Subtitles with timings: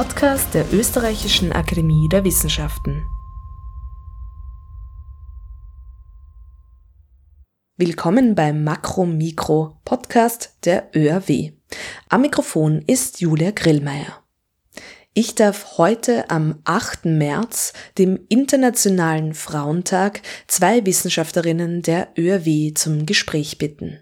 [0.00, 3.06] Podcast der Österreichischen Akademie der Wissenschaften.
[7.76, 11.52] Willkommen beim Makro-Mikro-Podcast der ÖAW.
[12.08, 14.24] Am Mikrofon ist Julia Grillmeier.
[15.12, 17.04] Ich darf heute am 8.
[17.04, 23.98] März, dem Internationalen Frauentag, zwei Wissenschaftlerinnen der ÖAW zum Gespräch bitten.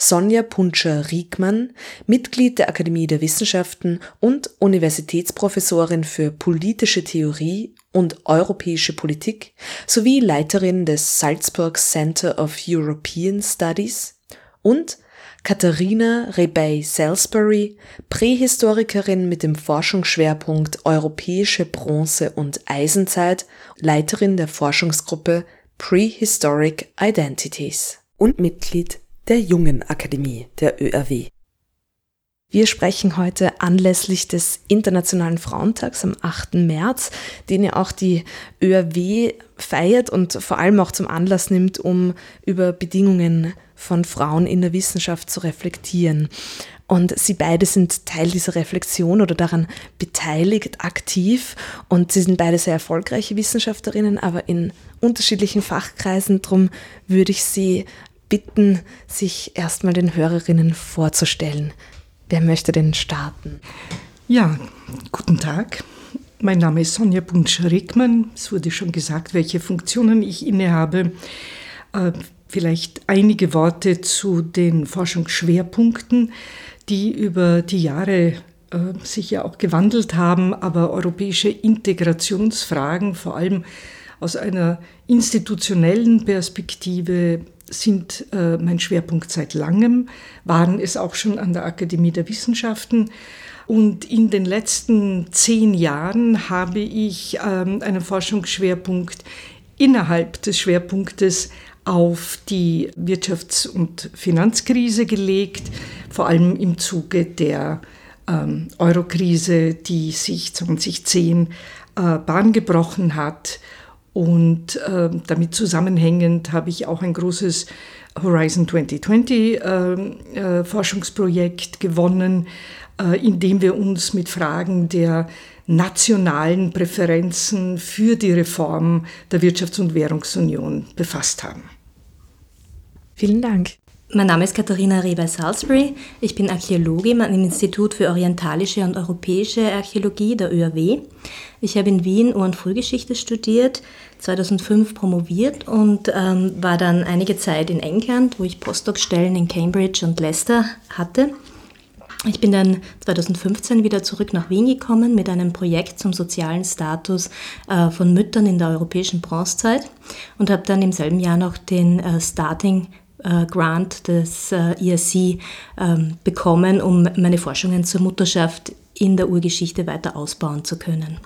[0.00, 1.72] Sonja Puntscher-Riegmann,
[2.06, 9.54] Mitglied der Akademie der Wissenschaften und Universitätsprofessorin für politische Theorie und europäische Politik
[9.88, 14.20] sowie Leiterin des Salzburg Center of European Studies
[14.62, 14.98] und
[15.42, 17.76] Katharina Rebey-Salisbury,
[18.08, 23.46] Prähistorikerin mit dem Forschungsschwerpunkt Europäische Bronze- und Eisenzeit,
[23.78, 25.44] Leiterin der Forschungsgruppe
[25.78, 31.26] Prehistoric Identities und Mitglied der Jungen Akademie der ÖRW.
[32.50, 36.54] Wir sprechen heute anlässlich des Internationalen Frauentags am 8.
[36.54, 37.10] März,
[37.50, 38.24] den ja auch die
[38.62, 42.14] ÖRW feiert und vor allem auch zum Anlass nimmt, um
[42.46, 46.30] über Bedingungen von Frauen in der Wissenschaft zu reflektieren.
[46.86, 51.54] Und sie beide sind Teil dieser Reflexion oder daran beteiligt, aktiv.
[51.88, 56.40] Und sie sind beide sehr erfolgreiche Wissenschaftlerinnen, aber in unterschiedlichen Fachkreisen.
[56.40, 56.70] Darum
[57.06, 57.84] würde ich sie
[58.28, 61.72] bitten, sich erstmal den Hörerinnen vorzustellen.
[62.28, 63.60] Wer möchte denn starten?
[64.26, 64.58] Ja,
[65.12, 65.82] guten Tag.
[66.40, 68.30] Mein Name ist Sonja Bunsch-Rickmann.
[68.34, 71.12] Es wurde schon gesagt, welche Funktionen ich innehabe.
[71.92, 72.12] Äh,
[72.46, 76.32] vielleicht einige Worte zu den Forschungsschwerpunkten,
[76.88, 78.34] die über die Jahre
[78.70, 83.64] äh, sich ja auch gewandelt haben, aber europäische Integrationsfragen, vor allem
[84.20, 90.08] aus einer institutionellen Perspektive, sind äh, mein Schwerpunkt seit langem,
[90.44, 93.10] waren es auch schon an der Akademie der Wissenschaften.
[93.66, 99.24] Und in den letzten zehn Jahren habe ich ähm, einen Forschungsschwerpunkt
[99.76, 101.50] innerhalb des Schwerpunktes
[101.84, 105.70] auf die Wirtschafts- und Finanzkrise gelegt,
[106.10, 107.80] vor allem im Zuge der
[108.28, 111.48] ähm, Eurokrise, die sich 2010
[111.96, 113.60] äh, Bahn gebrochen hat
[114.18, 117.66] und äh, damit zusammenhängend habe ich auch ein großes
[118.20, 119.92] Horizon 2020 äh,
[120.34, 122.48] äh, Forschungsprojekt gewonnen,
[123.00, 125.28] äh, in dem wir uns mit Fragen der
[125.68, 131.62] nationalen Präferenzen für die Reform der Wirtschafts- und Währungsunion befasst haben.
[133.14, 133.74] Vielen Dank.
[134.10, 135.94] Mein Name ist Katharina Reber-Salisbury.
[136.22, 141.02] Ich bin Archäologin am Institut für Orientalische und Europäische Archäologie der ÖAW.
[141.60, 143.82] Ich habe in Wien Ur- und Frühgeschichte studiert,
[144.20, 150.06] 2005 promoviert und ähm, war dann einige Zeit in England, wo ich Postdoc-Stellen in Cambridge
[150.06, 151.34] und Leicester hatte.
[152.24, 157.28] Ich bin dann 2015 wieder zurück nach Wien gekommen mit einem Projekt zum sozialen Status
[157.68, 159.90] äh, von Müttern in der europäischen Bronzezeit
[160.38, 162.86] und habe dann im selben Jahr noch den äh, Starting
[163.46, 165.38] Grant des äh, ESC
[165.78, 171.18] ähm, bekommen, um meine Forschungen zur Mutterschaft in der Urgeschichte weiter ausbauen zu können.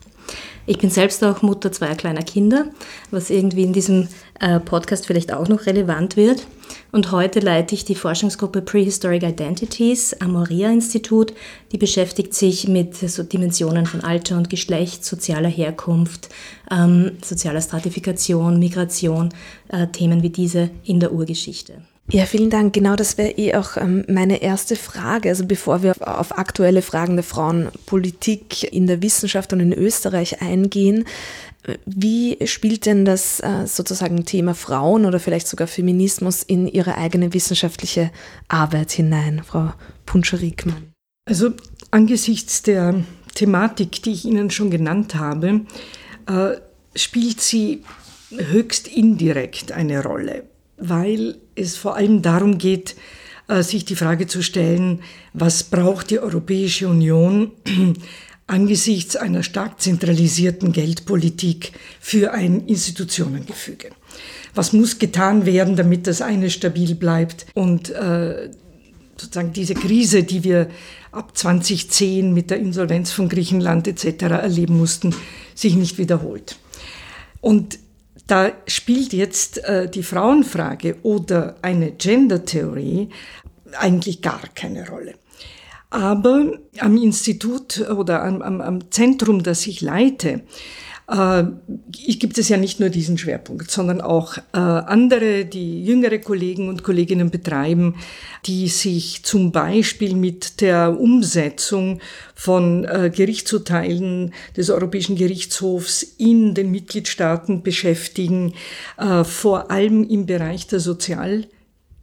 [0.66, 2.66] Ich bin selbst auch Mutter zweier kleiner Kinder,
[3.10, 4.08] was irgendwie in diesem
[4.40, 6.46] äh, Podcast vielleicht auch noch relevant wird.
[6.90, 11.32] Und heute leite ich die Forschungsgruppe Prehistoric Identities am Moria-Institut.
[11.72, 16.28] Die beschäftigt sich mit so Dimensionen von Alter und Geschlecht, sozialer Herkunft,
[16.70, 19.30] ähm, sozialer Stratifikation, Migration,
[19.68, 21.82] äh, Themen wie diese in der Urgeschichte.
[22.10, 22.74] Ja, vielen Dank.
[22.74, 25.28] Genau das wäre eh auch ähm, meine erste Frage.
[25.28, 31.06] Also bevor wir auf aktuelle Fragen der Frauenpolitik in der Wissenschaft und in Österreich eingehen,
[31.86, 37.32] wie spielt denn das äh, sozusagen Thema Frauen oder vielleicht sogar Feminismus in Ihre eigene
[37.34, 38.10] wissenschaftliche
[38.48, 39.72] Arbeit hinein, Frau
[40.06, 40.92] Punscher-Riekmann?
[41.28, 41.50] Also
[41.90, 45.62] angesichts der Thematik, die ich Ihnen schon genannt habe,
[46.26, 46.56] äh,
[46.96, 47.84] spielt sie
[48.30, 50.44] höchst indirekt eine Rolle
[50.82, 52.96] weil es vor allem darum geht,
[53.48, 55.00] äh, sich die Frage zu stellen,
[55.32, 57.52] was braucht die Europäische Union
[58.52, 63.90] angesichts einer stark zentralisierten Geldpolitik für ein Institutionengefüge?
[64.54, 68.50] Was muss getan werden, damit das eine stabil bleibt und äh,
[69.16, 70.68] sozusagen diese Krise, die wir
[71.12, 74.24] ab 2010 mit der Insolvenz von Griechenland etc.
[74.24, 75.14] erleben mussten,
[75.54, 76.56] sich nicht wiederholt?
[77.40, 77.78] Und
[78.26, 83.08] da spielt jetzt äh, die Frauenfrage oder eine Gender-Theorie
[83.78, 85.14] eigentlich gar keine Rolle.
[85.92, 90.40] Aber am Institut oder am, am, am Zentrum, das ich leite,
[91.06, 91.44] äh,
[91.90, 96.82] gibt es ja nicht nur diesen Schwerpunkt, sondern auch äh, andere, die jüngere Kollegen und
[96.82, 97.96] Kolleginnen betreiben,
[98.46, 102.00] die sich zum Beispiel mit der Umsetzung
[102.34, 108.54] von äh, Gerichtsurteilen des Europäischen Gerichtshofs in den Mitgliedstaaten beschäftigen,
[108.96, 110.80] äh, vor allem im Bereich der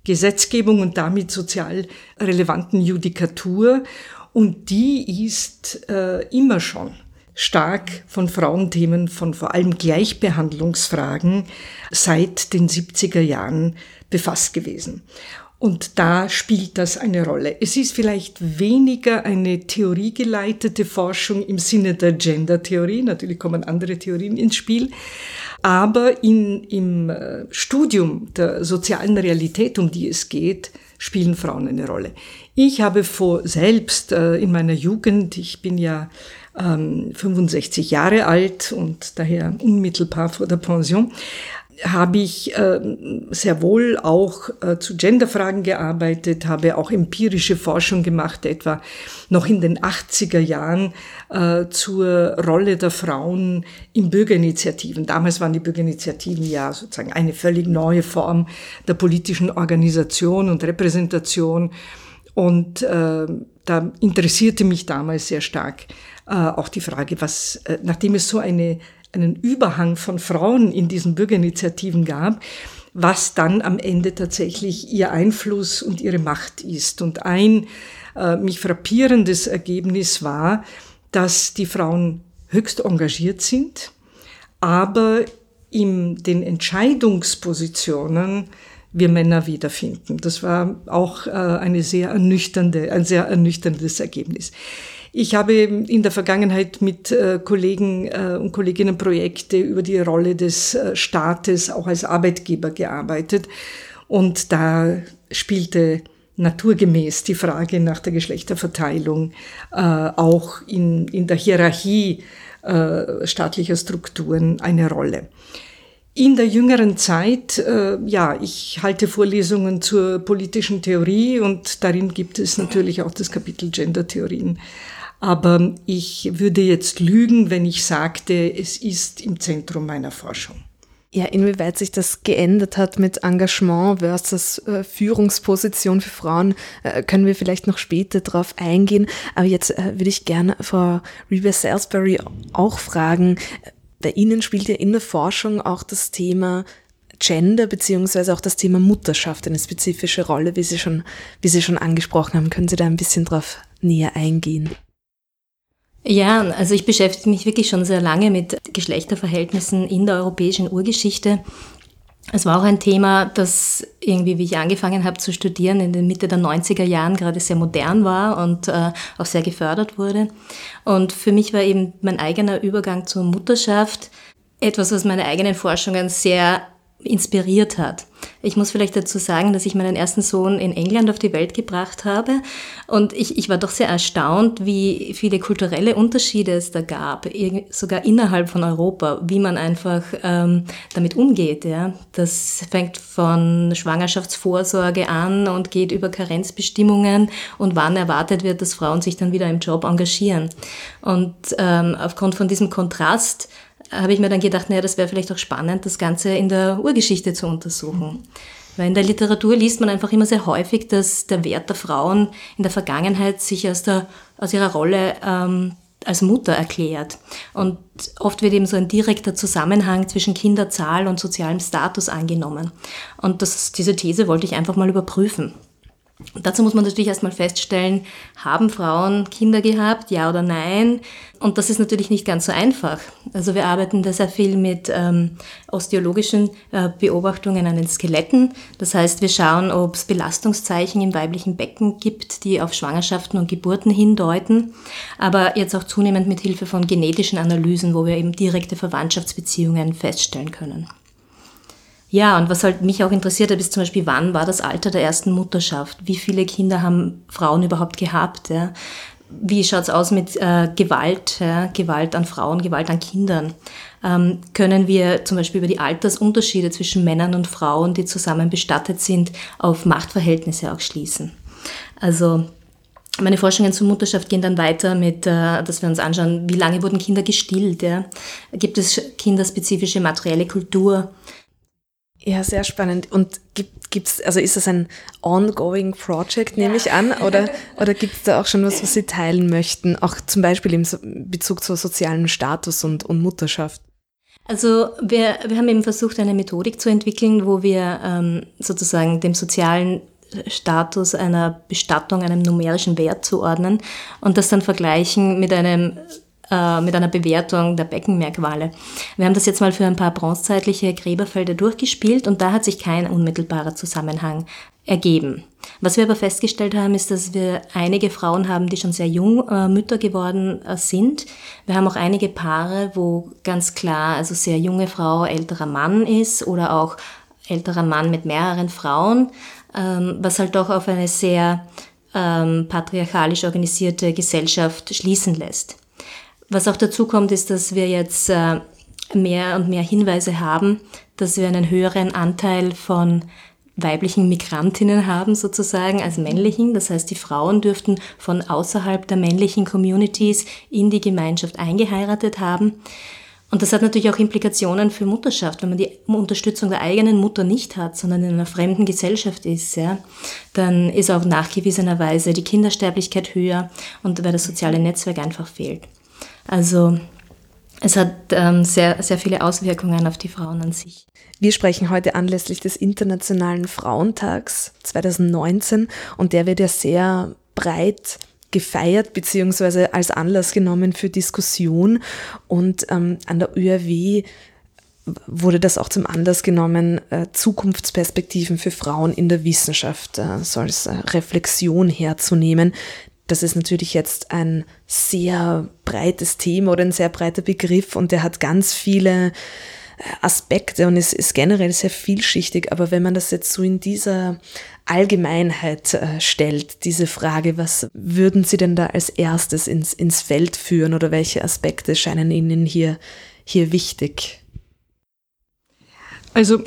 [0.10, 1.88] Sozialgesetzgebung und damit sozial
[2.20, 3.84] relevanten Judikatur.
[4.34, 6.94] Und die ist äh, immer schon
[7.36, 11.46] stark von Frauenthemen, von vor allem Gleichbehandlungsfragen
[11.92, 13.76] seit den 70er Jahren
[14.10, 15.04] befasst gewesen.
[15.60, 17.58] Und da spielt das eine Rolle.
[17.60, 23.02] Es ist vielleicht weniger eine theoriegeleitete Forschung im Sinne der Gender-Theorie.
[23.02, 24.90] Natürlich kommen andere Theorien ins Spiel.
[25.62, 31.86] Aber in, im äh, Studium der sozialen Realität, um die es geht, spielen Frauen eine
[31.86, 32.12] Rolle.
[32.56, 36.10] Ich habe vor, selbst äh, in meiner Jugend, ich bin ja
[36.58, 41.12] ähm, 65 Jahre alt und daher unmittelbar vor der Pension,
[41.84, 42.80] habe ich äh,
[43.32, 48.82] sehr wohl auch äh, zu Genderfragen gearbeitet, habe auch empirische Forschung gemacht, etwa
[49.30, 50.94] noch in den 80er Jahren
[51.30, 55.06] äh, zur Rolle der Frauen in Bürgerinitiativen.
[55.06, 58.48] Damals waren die Bürgerinitiativen ja sozusagen eine völlig neue Form
[58.88, 61.72] der politischen Organisation und Repräsentation.
[62.34, 63.26] Und äh,
[63.66, 65.86] da interessierte mich damals sehr stark
[66.30, 68.80] äh, auch die Frage, was, äh, nachdem es so eine,
[69.12, 72.42] einen Überhang von Frauen in diesen Bürgerinitiativen gab,
[72.94, 77.02] was dann am Ende tatsächlich ihr Einfluss und ihre Macht ist.
[77.02, 77.68] Und ein
[78.16, 80.64] äh, mich frappierendes Ergebnis war,
[81.12, 83.92] dass die Frauen höchst engagiert sind,
[84.60, 85.22] aber
[85.72, 88.46] in den Entscheidungspositionen
[88.92, 90.18] wir Männer wiederfinden.
[90.18, 94.52] Das war auch äh, eine sehr ernüchternde, ein sehr ernüchterndes Ergebnis.
[95.12, 100.36] Ich habe in der Vergangenheit mit äh, Kollegen äh, und Kolleginnen Projekte über die Rolle
[100.36, 103.48] des äh, Staates auch als Arbeitgeber gearbeitet.
[104.08, 104.98] Und da
[105.32, 106.02] spielte
[106.36, 109.34] naturgemäß die Frage nach der Geschlechterverteilung
[109.72, 112.24] auch in, in der Hierarchie
[113.26, 115.28] staatlicher Strukturen eine Rolle.
[116.20, 122.40] In der jüngeren Zeit, äh, ja, ich halte Vorlesungen zur politischen Theorie und darin gibt
[122.40, 124.60] es natürlich auch das Kapitel Gender-Theorien.
[125.20, 130.64] Aber ich würde jetzt lügen, wenn ich sagte, es ist im Zentrum meiner Forschung.
[131.12, 137.26] Ja, inwieweit sich das geändert hat mit Engagement versus äh, Führungsposition für Frauen, äh, können
[137.26, 139.08] wir vielleicht noch später darauf eingehen.
[139.34, 141.02] Aber jetzt äh, würde ich gerne Frau
[141.32, 142.20] Reba Salisbury
[142.54, 143.40] auch fragen.
[144.02, 146.64] Bei Ihnen spielt ja in der Forschung auch das Thema
[147.18, 151.04] Gender beziehungsweise auch das Thema Mutterschaft eine spezifische Rolle, wie Sie schon,
[151.42, 152.52] wie Sie schon angesprochen haben.
[152.52, 154.70] Können Sie da ein bisschen drauf näher eingehen?
[156.04, 161.40] Ja, also ich beschäftige mich wirklich schon sehr lange mit Geschlechterverhältnissen in der europäischen Urgeschichte.
[162.32, 166.08] Es war auch ein Thema, das irgendwie, wie ich angefangen habe zu studieren, in den
[166.08, 170.28] Mitte der 90er Jahren gerade sehr modern war und äh, auch sehr gefördert wurde.
[170.86, 174.12] Und für mich war eben mein eigener Übergang zur Mutterschaft
[174.62, 176.62] etwas, was meine eigenen Forschungen sehr
[177.04, 178.06] inspiriert hat.
[178.42, 181.54] Ich muss vielleicht dazu sagen, dass ich meinen ersten Sohn in England auf die Welt
[181.54, 182.42] gebracht habe
[182.88, 187.28] und ich, ich war doch sehr erstaunt, wie viele kulturelle Unterschiede es da gab,
[187.70, 191.66] sogar innerhalb von Europa, wie man einfach ähm, damit umgeht.
[191.66, 191.94] Ja.
[192.12, 199.02] Das fängt von Schwangerschaftsvorsorge an und geht über Karenzbestimmungen und wann erwartet wird, dass Frauen
[199.02, 200.50] sich dann wieder im Job engagieren.
[201.02, 203.50] Und ähm, aufgrund von diesem Kontrast
[203.92, 206.80] habe ich mir dann gedacht, naja, das wäre vielleicht auch spannend, das Ganze in der
[206.84, 208.24] Urgeschichte zu untersuchen.
[208.78, 212.30] Weil in der Literatur liest man einfach immer sehr häufig, dass der Wert der Frauen
[212.58, 215.74] in der Vergangenheit sich aus, der, aus ihrer Rolle ähm,
[216.06, 217.18] als Mutter erklärt.
[217.54, 217.78] Und
[218.20, 222.72] oft wird eben so ein direkter Zusammenhang zwischen Kinderzahl und sozialem Status angenommen.
[223.22, 225.54] Und das, diese These wollte ich einfach mal überprüfen.
[226.36, 231.00] Dazu muss man natürlich erstmal feststellen, haben Frauen Kinder gehabt, ja oder nein?
[231.40, 233.00] Und das ist natürlich nicht ganz so einfach.
[233.32, 235.38] Also wir arbeiten da sehr viel mit ähm,
[235.72, 238.52] osteologischen äh, Beobachtungen an den Skeletten.
[238.80, 243.48] Das heißt, wir schauen, ob es Belastungszeichen im weiblichen Becken gibt, die auf Schwangerschaften und
[243.48, 244.74] Geburten hindeuten.
[245.20, 250.52] Aber jetzt auch zunehmend mit Hilfe von genetischen Analysen, wo wir eben direkte Verwandtschaftsbeziehungen feststellen
[250.52, 250.90] können.
[252.12, 254.90] Ja, und was halt mich auch interessiert hat, ist zum Beispiel, wann war das Alter
[254.90, 255.98] der ersten Mutterschaft?
[256.04, 258.50] Wie viele Kinder haben Frauen überhaupt gehabt?
[258.50, 258.74] Ja?
[259.30, 261.68] Wie schaut's aus mit äh, Gewalt, ja?
[261.68, 263.54] Gewalt an Frauen, Gewalt an Kindern?
[264.04, 269.00] Ähm, können wir zum Beispiel über die Altersunterschiede zwischen Männern und Frauen, die zusammen bestattet
[269.02, 271.34] sind, auf Machtverhältnisse auch schließen?
[272.00, 272.46] Also
[273.22, 276.82] meine Forschungen zur Mutterschaft gehen dann weiter mit, äh, dass wir uns anschauen, wie lange
[276.82, 277.84] wurden Kinder gestillt.
[277.84, 278.06] Ja?
[278.54, 281.12] Gibt es kinderspezifische materielle Kultur?
[282.22, 283.12] Ja, sehr spannend.
[283.12, 284.88] Und gibt, gibt's, also ist das ein
[285.22, 286.78] ongoing project, nehme ja.
[286.78, 290.18] ich an, oder, oder gibt es da auch schon was, was Sie teilen möchten, auch
[290.26, 290.86] zum Beispiel im
[291.30, 293.82] Bezug zu sozialen Status und, und Mutterschaft?
[294.46, 299.34] Also wir, wir haben eben versucht, eine Methodik zu entwickeln, wo wir ähm, sozusagen dem
[299.34, 300.02] sozialen
[300.48, 303.80] Status einer Bestattung einem numerischen Wert zuordnen
[304.22, 305.98] und das dann vergleichen mit einem
[306.52, 308.72] äh, mit einer Bewertung der Beckenmerkmale.
[309.18, 312.80] Wir haben das jetzt mal für ein paar bronzezeitliche Gräberfelder durchgespielt und da hat sich
[312.80, 314.46] kein unmittelbarer Zusammenhang
[314.86, 315.44] ergeben.
[315.82, 319.48] Was wir aber festgestellt haben, ist, dass wir einige Frauen haben, die schon sehr jung
[319.48, 321.26] äh, Mütter geworden äh, sind.
[321.66, 326.46] Wir haben auch einige Paare, wo ganz klar, also sehr junge Frau, älterer Mann ist
[326.48, 326.98] oder auch
[327.48, 329.32] älterer Mann mit mehreren Frauen,
[329.76, 331.66] ähm, was halt doch auf eine sehr
[332.14, 335.79] ähm, patriarchalisch organisierte Gesellschaft schließen lässt.
[336.50, 338.62] Was auch dazu kommt, ist, dass wir jetzt äh,
[339.14, 340.82] mehr und mehr Hinweise haben,
[341.18, 343.26] dass wir einen höheren Anteil von
[343.76, 346.74] weiblichen Migrantinnen haben sozusagen als männlichen.
[346.74, 352.82] Das heißt, die Frauen dürften von außerhalb der männlichen Communities in die Gemeinschaft eingeheiratet haben.
[353.52, 355.62] Und das hat natürlich auch Implikationen für Mutterschaft.
[355.62, 359.76] Wenn man die Unterstützung der eigenen Mutter nicht hat, sondern in einer fremden Gesellschaft ist,
[359.76, 359.98] ja,
[360.54, 363.72] dann ist auch nachgewiesenerweise die Kindersterblichkeit höher
[364.04, 365.88] und weil das soziale Netzwerk einfach fehlt.
[366.50, 367.00] Also
[367.80, 371.06] es hat ähm, sehr, sehr viele Auswirkungen auf die Frauen an sich.
[371.40, 375.88] Wir sprechen heute anlässlich des Internationalen Frauentags 2019
[376.18, 378.18] und der wird ja sehr breit
[378.52, 382.02] gefeiert beziehungsweise als Anlass genommen für Diskussion
[382.48, 384.24] und ähm, an der ÖRW
[385.28, 390.60] wurde das auch zum Anlass genommen, äh, Zukunftsperspektiven für Frauen in der Wissenschaft äh, so
[390.60, 392.74] als äh, Reflexion herzunehmen.
[393.30, 398.24] Das ist natürlich jetzt ein sehr breites Thema oder ein sehr breiter Begriff und der
[398.24, 399.32] hat ganz viele
[400.22, 404.40] Aspekte und es ist generell sehr vielschichtig, aber wenn man das jetzt so in dieser
[404.86, 410.56] Allgemeinheit äh, stellt, diese Frage, was würden Sie denn da als erstes ins, ins Feld
[410.56, 412.98] führen oder welche Aspekte scheinen Ihnen hier,
[413.44, 414.42] hier wichtig?
[416.34, 416.64] Also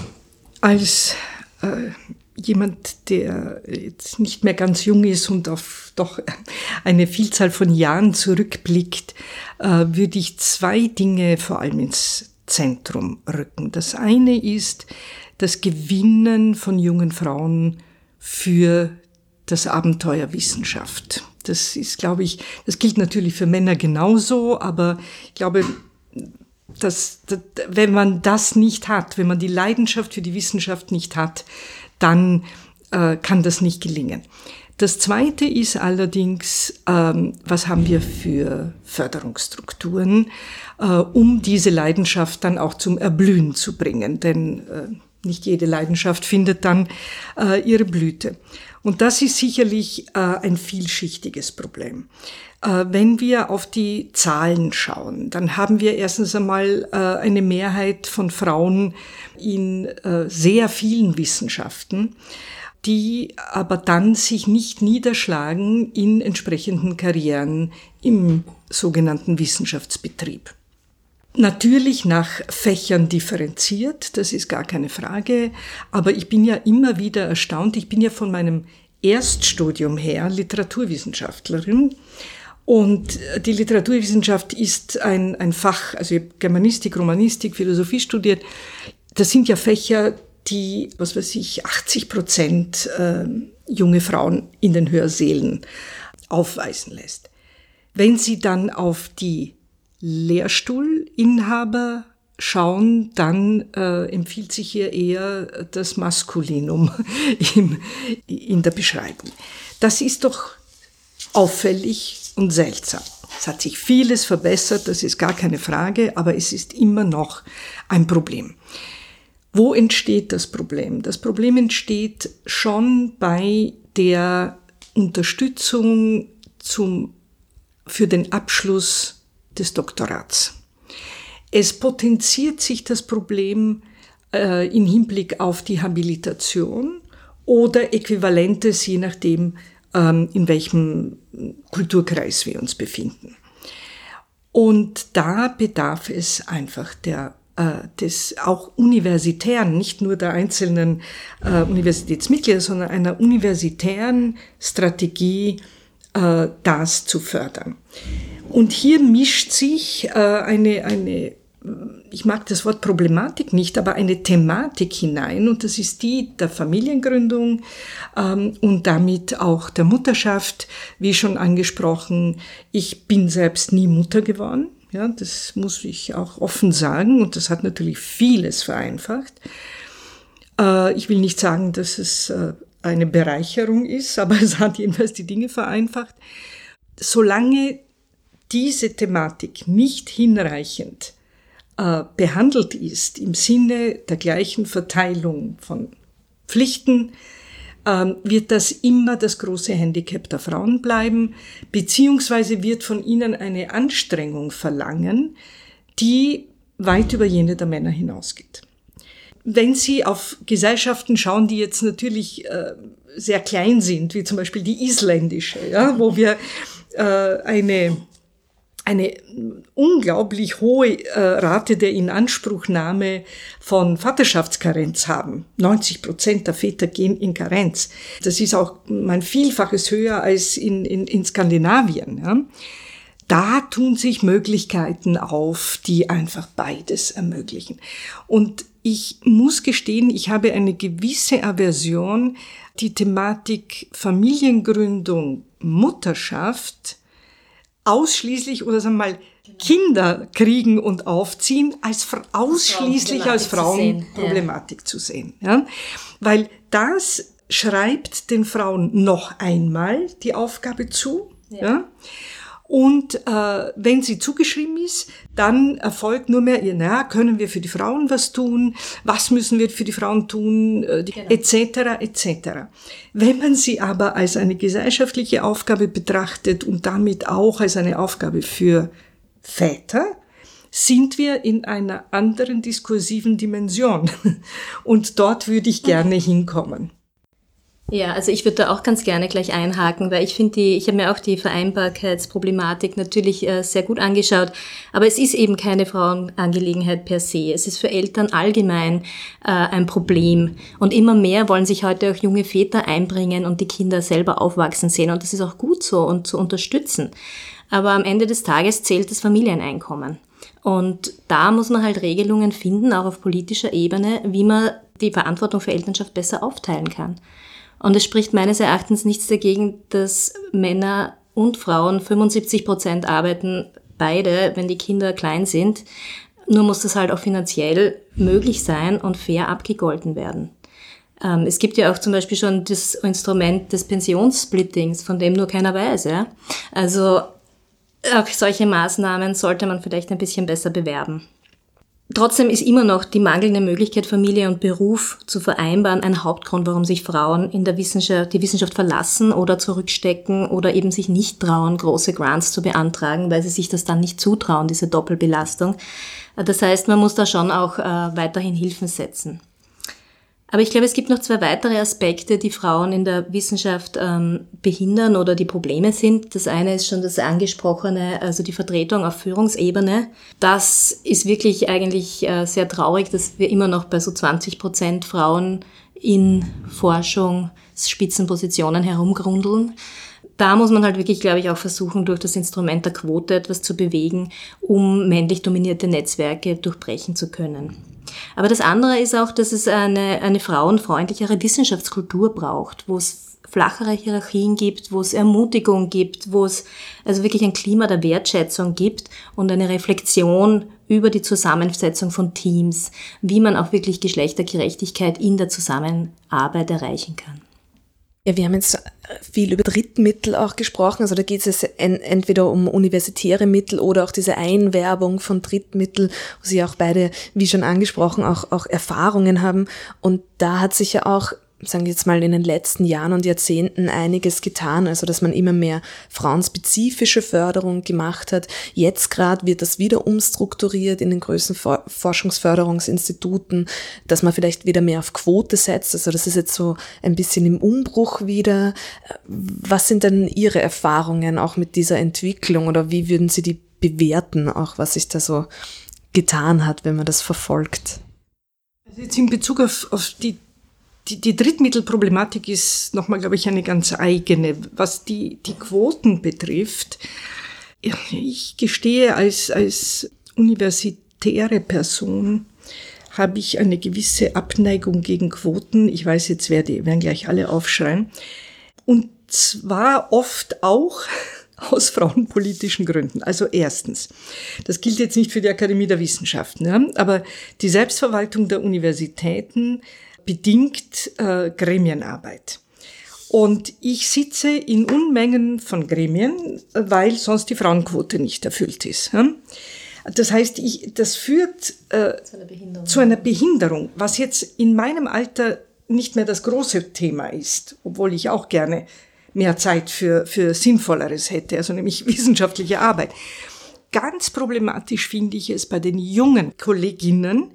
[0.60, 1.16] als
[1.62, 1.90] äh,
[2.36, 6.18] jemand, der jetzt nicht mehr ganz jung ist und auf doch
[6.84, 9.14] eine Vielzahl von Jahren zurückblickt,
[9.58, 13.72] äh, würde ich zwei Dinge vor allem ins Zentrum rücken.
[13.72, 14.86] Das eine ist
[15.38, 17.78] das Gewinnen von jungen Frauen
[18.18, 18.90] für
[19.46, 21.24] das Abenteuer Wissenschaft.
[21.44, 25.64] Das ist, glaube ich, das gilt natürlich für Männer genauso, aber ich glaube,
[26.78, 31.16] dass, dass, wenn man das nicht hat, wenn man die Leidenschaft für die Wissenschaft nicht
[31.16, 31.44] hat,
[32.02, 32.44] dann
[32.90, 34.22] äh, kann das nicht gelingen.
[34.78, 40.30] Das Zweite ist allerdings, ähm, was haben wir für Förderungsstrukturen,
[40.78, 44.18] äh, um diese Leidenschaft dann auch zum Erblühen zu bringen.
[44.18, 44.88] Denn äh,
[45.24, 46.88] nicht jede Leidenschaft findet dann
[47.38, 48.36] äh, ihre Blüte.
[48.82, 52.08] Und das ist sicherlich äh, ein vielschichtiges Problem.
[52.62, 58.06] Äh, wenn wir auf die Zahlen schauen, dann haben wir erstens einmal äh, eine Mehrheit
[58.06, 58.94] von Frauen
[59.38, 62.16] in äh, sehr vielen Wissenschaften
[62.84, 70.52] die aber dann sich nicht niederschlagen in entsprechenden Karrieren im sogenannten Wissenschaftsbetrieb.
[71.34, 75.50] Natürlich nach Fächern differenziert, das ist gar keine Frage,
[75.90, 78.66] aber ich bin ja immer wieder erstaunt, ich bin ja von meinem
[79.00, 81.94] Erststudium her Literaturwissenschaftlerin.
[82.64, 88.42] Und die Literaturwissenschaft ist ein, ein Fach, also ich habe Germanistik, Romanistik, Philosophie studiert,
[89.14, 90.14] das sind ja Fächer,
[90.48, 93.24] die, was weiß ich, 80 Prozent äh,
[93.66, 95.62] junge Frauen in den Hörsälen
[96.28, 97.30] aufweisen lässt.
[97.94, 99.54] Wenn Sie dann auf die
[101.16, 102.04] Lehrstuhlinhaber
[102.38, 106.90] schauen, dann äh, empfiehlt sich hier eher das Maskulinum
[107.54, 107.80] im,
[108.26, 109.30] in der Beschreibung.
[109.80, 110.50] Das ist doch
[111.32, 113.02] auffällig und seltsam.
[113.38, 117.42] Es hat sich vieles verbessert, das ist gar keine Frage, aber es ist immer noch
[117.88, 118.54] ein Problem.
[119.52, 121.02] Wo entsteht das Problem?
[121.02, 124.58] Das Problem entsteht schon bei der
[124.94, 126.28] Unterstützung
[126.58, 127.14] zum,
[127.86, 129.22] für den Abschluss
[129.58, 130.61] des Doktorats.
[131.52, 133.82] Es potenziert sich das Problem
[134.34, 137.00] äh, im Hinblick auf die Habilitation
[137.44, 139.58] oder Äquivalentes, je nachdem,
[139.94, 141.18] ähm, in welchem
[141.70, 143.36] Kulturkreis wir uns befinden.
[144.50, 151.02] Und da bedarf es einfach der äh, des auch universitären, nicht nur der einzelnen
[151.44, 155.60] äh, Universitätsmitglieder, sondern einer universitären Strategie
[156.14, 157.76] äh, das zu fördern.
[158.48, 161.34] Und hier mischt sich äh, eine, eine,
[162.10, 166.48] ich mag das Wort Problematik nicht, aber eine Thematik hinein und das ist die der
[166.48, 167.62] Familiengründung
[168.16, 170.66] ähm, und damit auch der Mutterschaft.
[170.98, 172.40] Wie schon angesprochen,
[172.72, 174.68] ich bin selbst nie Mutter geworden.
[174.90, 179.34] Ja, das muss ich auch offen sagen und das hat natürlich vieles vereinfacht.
[180.60, 185.12] Äh, ich will nicht sagen, dass es äh, eine Bereicherung ist, aber es hat jedenfalls
[185.12, 186.14] die Dinge vereinfacht.
[186.98, 187.78] Solange
[188.50, 191.14] diese Thematik nicht hinreichend
[191.76, 195.88] äh, behandelt ist im Sinne der gleichen Verteilung von
[196.46, 197.12] Pflichten,
[197.86, 201.34] ähm, wird das immer das große Handicap der Frauen bleiben,
[201.72, 205.36] beziehungsweise wird von ihnen eine Anstrengung verlangen,
[205.98, 206.48] die
[206.78, 208.62] weit über jene der Männer hinausgeht.
[209.44, 212.74] Wenn Sie auf Gesellschaften schauen, die jetzt natürlich äh,
[213.16, 216.36] sehr klein sind, wie zum Beispiel die isländische, ja, wo wir
[216.94, 217.02] äh,
[217.42, 217.96] eine
[218.84, 219.14] eine
[219.74, 223.24] unglaublich hohe äh, Rate der Inanspruchnahme
[223.60, 225.44] von Vaterschaftskarenz haben.
[225.58, 227.90] 90 Prozent der Väter gehen in Karenz.
[228.22, 232.20] Das ist auch mein Vielfaches höher als in, in, in Skandinavien.
[232.24, 232.36] Ja.
[233.28, 237.78] Da tun sich Möglichkeiten auf, die einfach beides ermöglichen.
[238.26, 242.36] Und ich muss gestehen, ich habe eine gewisse Aversion,
[242.80, 246.96] die Thematik Familiengründung, Mutterschaft,
[247.84, 249.18] ausschließlich oder sagen wir mal
[249.58, 255.34] Kinder kriegen und aufziehen als ausschließlich als Frauenproblematik zu sehen.
[255.40, 255.66] Ja?
[256.20, 261.32] Weil das schreibt den Frauen noch einmal die Aufgabe zu.
[261.50, 261.60] Ja.
[261.60, 261.84] ja?
[262.72, 267.68] Und äh, wenn sie zugeschrieben ist, dann erfolgt nur mehr, na, können wir für die
[267.68, 268.76] Frauen was tun?
[269.04, 270.82] Was müssen wir für die Frauen tun?
[270.82, 271.28] Äh, genau.
[271.28, 271.52] Etc.
[272.00, 272.50] etc.
[273.12, 278.40] Wenn man sie aber als eine gesellschaftliche Aufgabe betrachtet und damit auch als eine Aufgabe
[278.40, 278.90] für
[279.42, 280.06] Väter,
[280.70, 284.10] sind wir in einer anderen diskursiven Dimension.
[284.84, 286.90] Und dort würde ich gerne hinkommen.
[287.90, 290.86] Ja, also ich würde da auch ganz gerne gleich einhaken, weil ich finde die, ich
[290.86, 294.50] habe mir auch die Vereinbarkeitsproblematik natürlich äh, sehr gut angeschaut,
[294.94, 297.52] aber es ist eben keine Frauenangelegenheit per se.
[297.52, 299.02] Es ist für Eltern allgemein
[299.44, 303.68] äh, ein Problem und immer mehr wollen sich heute auch junge Väter einbringen und die
[303.68, 307.10] Kinder selber aufwachsen sehen und das ist auch gut so und zu unterstützen.
[307.68, 310.18] Aber am Ende des Tages zählt das Familieneinkommen.
[310.62, 315.60] Und da muss man halt Regelungen finden, auch auf politischer Ebene, wie man die Verantwortung
[315.60, 317.16] für Elternschaft besser aufteilen kann.
[317.82, 323.66] Und es spricht meines Erachtens nichts dagegen, dass Männer und Frauen 75 Prozent arbeiten,
[323.98, 325.84] beide, wenn die Kinder klein sind.
[326.46, 330.50] Nur muss das halt auch finanziell möglich sein und fair abgegolten werden.
[331.22, 335.46] Ähm, es gibt ja auch zum Beispiel schon das Instrument des Pensionssplittings, von dem nur
[335.46, 336.04] keiner weiß.
[336.04, 336.26] Ja?
[336.72, 337.22] Also
[338.14, 341.22] auch solche Maßnahmen sollte man vielleicht ein bisschen besser bewerben.
[342.14, 346.84] Trotzdem ist immer noch die mangelnde Möglichkeit, Familie und Beruf zu vereinbaren, ein Hauptgrund, warum
[346.84, 351.76] sich Frauen in der Wissenschaft, die Wissenschaft verlassen oder zurückstecken oder eben sich nicht trauen,
[351.76, 355.76] große Grants zu beantragen, weil sie sich das dann nicht zutrauen, diese Doppelbelastung.
[356.36, 359.40] Das heißt, man muss da schon auch äh, weiterhin Hilfen setzen.
[360.52, 364.48] Aber ich glaube, es gibt noch zwei weitere Aspekte, die Frauen in der Wissenschaft ähm,
[364.60, 366.34] behindern oder die Probleme sind.
[366.34, 370.08] Das eine ist schon das angesprochene, also die Vertretung auf Führungsebene.
[370.40, 375.06] Das ist wirklich eigentlich äh, sehr traurig, dass wir immer noch bei so 20 Prozent
[375.06, 379.72] Frauen in Forschungsspitzenpositionen herumgrundeln
[380.38, 383.62] da muss man halt wirklich, glaube ich, auch versuchen, durch das Instrument der Quote etwas
[383.62, 387.76] zu bewegen, um männlich dominierte Netzwerke durchbrechen zu können.
[388.36, 393.90] Aber das andere ist auch, dass es eine, eine frauenfreundlichere Wissenschaftskultur braucht, wo es flachere
[393.90, 396.64] Hierarchien gibt, wo es Ermutigung gibt, wo es
[397.04, 402.90] also wirklich ein Klima der Wertschätzung gibt und eine Reflexion über die Zusammensetzung von Teams,
[403.20, 407.42] wie man auch wirklich Geschlechtergerechtigkeit in der Zusammenarbeit erreichen kann.
[408.24, 408.80] Ja, wir haben jetzt
[409.20, 411.02] viel über Drittmittel auch gesprochen.
[411.02, 416.46] Also da geht es entweder um universitäre Mittel oder auch diese Einwerbung von Drittmittel, wo
[416.46, 419.66] Sie auch beide, wie schon angesprochen, auch, auch Erfahrungen haben.
[420.00, 421.32] Und da hat sich ja auch
[421.64, 425.32] sagen wir jetzt mal, in den letzten Jahren und Jahrzehnten einiges getan, also dass man
[425.32, 428.48] immer mehr frauenspezifische Förderung gemacht hat.
[428.74, 431.54] Jetzt gerade wird das wieder umstrukturiert in den größten
[431.86, 433.68] Forschungsförderungsinstituten,
[434.06, 435.94] dass man vielleicht wieder mehr auf Quote setzt.
[435.94, 438.74] Also das ist jetzt so ein bisschen im Umbruch wieder.
[439.26, 444.48] Was sind denn Ihre Erfahrungen auch mit dieser Entwicklung oder wie würden Sie die bewerten,
[444.48, 445.46] auch was sich da so
[446.12, 448.00] getan hat, wenn man das verfolgt?
[448.88, 450.38] Also jetzt in Bezug auf, auf die
[451.08, 454.56] die, die Drittmittelproblematik ist nochmal, glaube ich, eine ganz eigene.
[454.72, 456.98] Was die, die Quoten betrifft,
[458.12, 462.46] ich gestehe als, als universitäre Person,
[463.10, 465.88] habe ich eine gewisse Abneigung gegen Quoten.
[465.88, 468.10] Ich weiß jetzt, wer die werden gleich alle aufschreien.
[468.86, 471.02] Und zwar oft auch
[471.56, 473.22] aus frauenpolitischen Gründen.
[473.22, 474.08] Also erstens,
[474.64, 477.22] das gilt jetzt nicht für die Akademie der Wissenschaften, ja, aber
[477.60, 479.82] die Selbstverwaltung der Universitäten
[480.24, 482.60] bedingt äh, Gremienarbeit.
[483.28, 489.12] Und ich sitze in Unmengen von Gremien, weil sonst die Frauenquote nicht erfüllt ist.
[489.12, 489.26] Ja.
[490.14, 495.06] Das heißt, ich, das führt äh, zu, einer zu einer Behinderung, was jetzt in meinem
[495.06, 495.58] Alter
[495.88, 498.86] nicht mehr das große Thema ist, obwohl ich auch gerne
[499.34, 503.10] mehr Zeit für, für Sinnvolleres hätte, also nämlich wissenschaftliche Arbeit.
[503.92, 507.52] Ganz problematisch finde ich es bei den jungen Kolleginnen,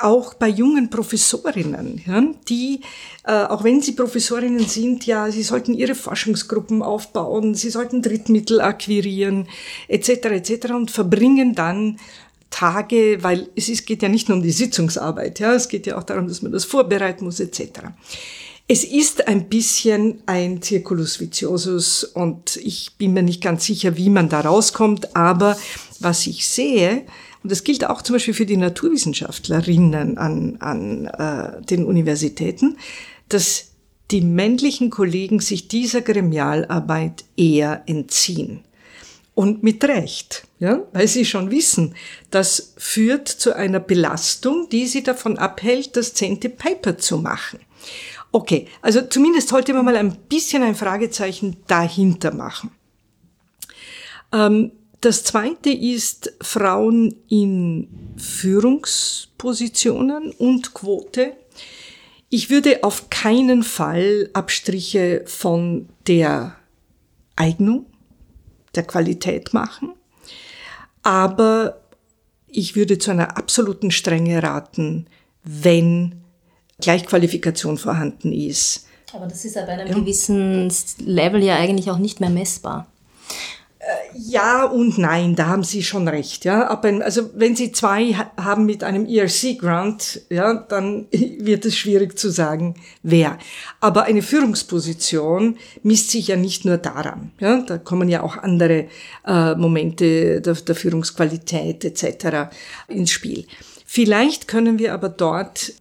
[0.00, 2.80] auch bei jungen Professorinnen, ja, die,
[3.24, 8.60] äh, auch wenn sie Professorinnen sind, ja, sie sollten ihre Forschungsgruppen aufbauen, sie sollten Drittmittel
[8.60, 9.48] akquirieren,
[9.88, 10.72] etc., etc.
[10.74, 11.98] und verbringen dann
[12.50, 15.98] Tage, weil es ist, geht ja nicht nur um die Sitzungsarbeit, ja, es geht ja
[15.98, 17.90] auch darum, dass man das vorbereiten muss, etc.
[18.68, 24.10] Es ist ein bisschen ein Circulus viciosus und ich bin mir nicht ganz sicher, wie
[24.10, 25.56] man da rauskommt, aber
[26.00, 27.04] was ich sehe,
[27.46, 32.76] und das gilt auch zum Beispiel für die Naturwissenschaftlerinnen an, an äh, den Universitäten,
[33.28, 33.68] dass
[34.10, 38.64] die männlichen Kollegen sich dieser Gremialarbeit eher entziehen.
[39.36, 41.94] Und mit Recht, ja, weil sie schon wissen,
[42.32, 47.60] das führt zu einer Belastung, die sie davon abhält, das zehnte Paper zu machen.
[48.32, 52.72] Okay, also zumindest sollte man mal ein bisschen ein Fragezeichen dahinter machen.
[54.32, 61.34] Ähm, das zweite ist Frauen in Führungspositionen und Quote.
[62.28, 66.56] Ich würde auf keinen Fall Abstriche von der
[67.36, 67.86] Eignung,
[68.74, 69.92] der Qualität machen,
[71.02, 71.80] aber
[72.48, 75.06] ich würde zu einer absoluten Strenge raten,
[75.44, 76.22] wenn
[76.80, 78.86] Gleichqualifikation vorhanden ist.
[79.12, 79.94] Aber das ist ja bei einem ja.
[79.94, 82.86] gewissen Level ja eigentlich auch nicht mehr messbar.
[84.14, 86.44] Ja und nein, da haben Sie schon recht.
[86.44, 92.30] Ja, also wenn Sie zwei haben mit einem ERC-Grant, ja, dann wird es schwierig zu
[92.30, 93.38] sagen, wer.
[93.80, 97.32] Aber eine Führungsposition misst sich ja nicht nur daran.
[97.38, 98.86] Ja, da kommen ja auch andere
[99.26, 102.50] äh, Momente der, der Führungsqualität etc.
[102.88, 103.46] ins Spiel.
[103.84, 105.72] Vielleicht können wir aber dort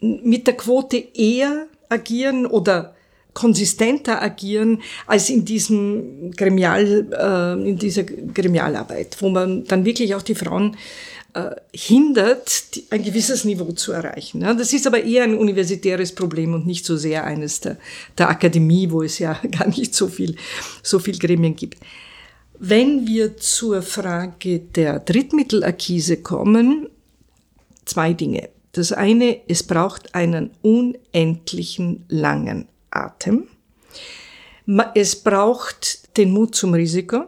[0.00, 2.93] mit der Quote eher agieren oder
[3.34, 10.22] konsistenter agieren als in diesem Gremial, äh, in dieser Gremialarbeit, wo man dann wirklich auch
[10.22, 10.76] die Frauen
[11.34, 14.42] äh, hindert, die, ein gewisses Niveau zu erreichen.
[14.42, 17.76] Ja, das ist aber eher ein universitäres Problem und nicht so sehr eines der,
[18.16, 20.36] der Akademie, wo es ja gar nicht so viel,
[20.82, 21.78] so viel Gremien gibt.
[22.60, 26.88] Wenn wir zur Frage der Drittmittelakquise kommen,
[27.84, 28.48] zwei Dinge.
[28.72, 33.48] Das eine, es braucht einen unendlichen langen Atem.
[34.94, 37.24] Es braucht den Mut zum Risiko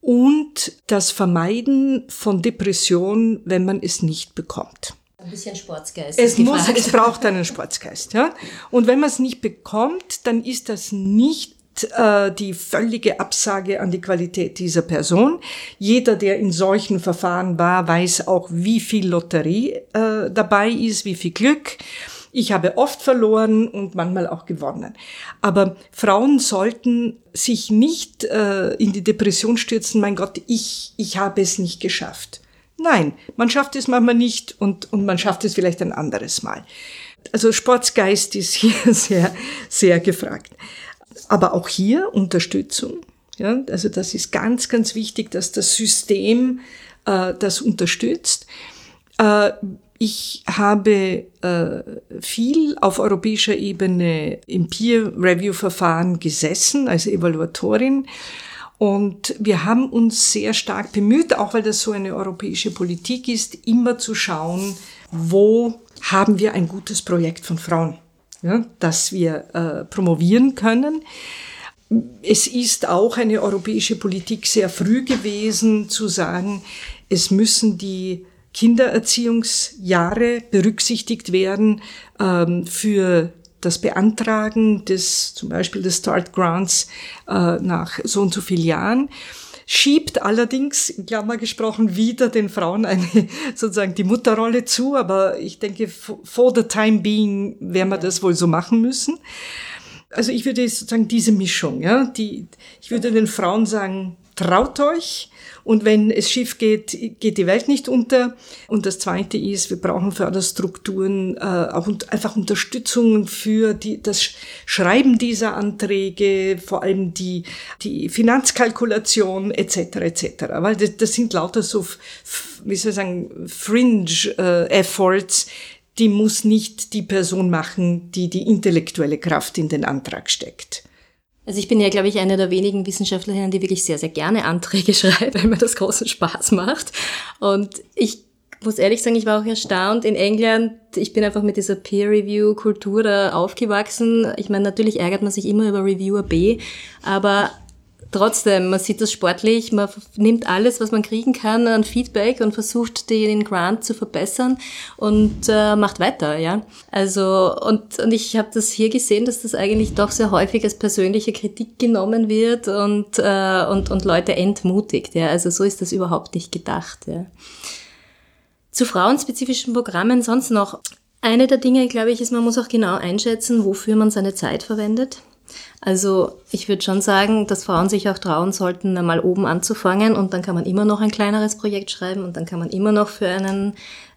[0.00, 4.94] und das Vermeiden von Depression, wenn man es nicht bekommt.
[5.18, 6.18] Ein bisschen Sportsgeist.
[6.18, 8.12] Es, muss, es braucht einen Sportsgeist.
[8.12, 8.32] Ja?
[8.70, 11.56] Und wenn man es nicht bekommt, dann ist das nicht
[11.96, 15.40] äh, die völlige Absage an die Qualität dieser Person.
[15.78, 21.16] Jeder, der in solchen Verfahren war, weiß auch, wie viel Lotterie äh, dabei ist, wie
[21.16, 21.78] viel Glück.
[22.32, 24.94] Ich habe oft verloren und manchmal auch gewonnen.
[25.40, 31.40] Aber Frauen sollten sich nicht äh, in die Depression stürzen, mein Gott, ich, ich habe
[31.40, 32.40] es nicht geschafft.
[32.78, 36.64] Nein, man schafft es manchmal nicht und, und man schafft es vielleicht ein anderes Mal.
[37.32, 39.34] Also Sportsgeist ist hier sehr,
[39.68, 40.52] sehr gefragt.
[41.28, 43.00] Aber auch hier Unterstützung.
[43.38, 46.60] Ja, also das ist ganz, ganz wichtig, dass das System
[47.04, 48.46] äh, das unterstützt.
[49.18, 49.52] Äh,
[49.98, 58.06] ich habe äh, viel auf europäischer Ebene im Peer-Review-Verfahren gesessen als Evaluatorin.
[58.78, 63.66] Und wir haben uns sehr stark bemüht, auch weil das so eine europäische Politik ist,
[63.66, 64.76] immer zu schauen,
[65.10, 67.98] wo haben wir ein gutes Projekt von Frauen
[68.42, 71.02] ja, dass wir äh, promovieren können.
[72.22, 76.62] Es ist auch eine europäische Politik sehr früh gewesen zu sagen,
[77.08, 81.82] es müssen die Kindererziehungsjahre berücksichtigt werden
[82.20, 86.88] ähm, für das Beantragen des zum Beispiel des Start Grants
[87.28, 89.08] äh, nach so und so vielen Jahren.
[89.66, 93.06] schiebt allerdings, in Klammer gesprochen, wieder den Frauen eine,
[93.54, 98.34] sozusagen die Mutterrolle zu, aber ich denke, for the time being werden wir das wohl
[98.34, 99.18] so machen müssen.
[100.10, 102.46] Also ich würde sozusagen diese Mischung, ja, die,
[102.80, 105.30] ich würde den Frauen sagen, traut euch,
[105.68, 108.34] und wenn es schief geht, geht die Welt nicht unter.
[108.68, 114.30] Und das Zweite ist, wir brauchen Förderstrukturen, äh, auch einfach Unterstützung für die, das
[114.64, 117.42] Schreiben dieser Anträge, vor allem die,
[117.82, 119.76] die Finanzkalkulation etc.
[119.96, 120.44] etc.
[120.54, 121.84] Weil das, das sind lauter so,
[122.64, 125.48] wie soll ich sagen, Fringe-Efforts, äh,
[125.98, 130.87] die muss nicht die Person machen, die die intellektuelle Kraft in den Antrag steckt.
[131.48, 134.44] Also ich bin ja, glaube ich, eine der wenigen Wissenschaftlerinnen, die wirklich sehr, sehr gerne
[134.44, 136.92] Anträge schreibt, weil mir das großen Spaß macht.
[137.40, 138.18] Und ich
[138.62, 140.74] muss ehrlich sagen, ich war auch erstaunt in England.
[140.94, 144.30] Ich bin einfach mit dieser Peer-Review-Kultur da aufgewachsen.
[144.36, 146.58] Ich meine, natürlich ärgert man sich immer über Reviewer B,
[147.02, 147.50] aber
[148.10, 152.54] trotzdem, man sieht das sportlich, man nimmt alles, was man kriegen kann an Feedback und
[152.54, 154.58] versucht, den Grant zu verbessern
[154.96, 156.62] und äh, macht weiter, ja.
[156.90, 160.78] Also, und, und ich habe das hier gesehen, dass das eigentlich doch sehr häufig als
[160.78, 165.28] persönliche Kritik genommen wird und, äh, und, und Leute entmutigt, ja.
[165.28, 167.26] Also so ist das überhaupt nicht gedacht, ja.
[168.70, 170.80] Zu frauenspezifischen Programmen sonst noch.
[171.20, 174.62] Eine der Dinge, glaube ich, ist, man muss auch genau einschätzen, wofür man seine Zeit
[174.62, 175.18] verwendet.
[175.80, 180.32] Also ich würde schon sagen, dass Frauen sich auch trauen sollten, einmal oben anzufangen und
[180.32, 183.08] dann kann man immer noch ein kleineres Projekt schreiben und dann kann man immer noch
[183.08, 183.74] für einen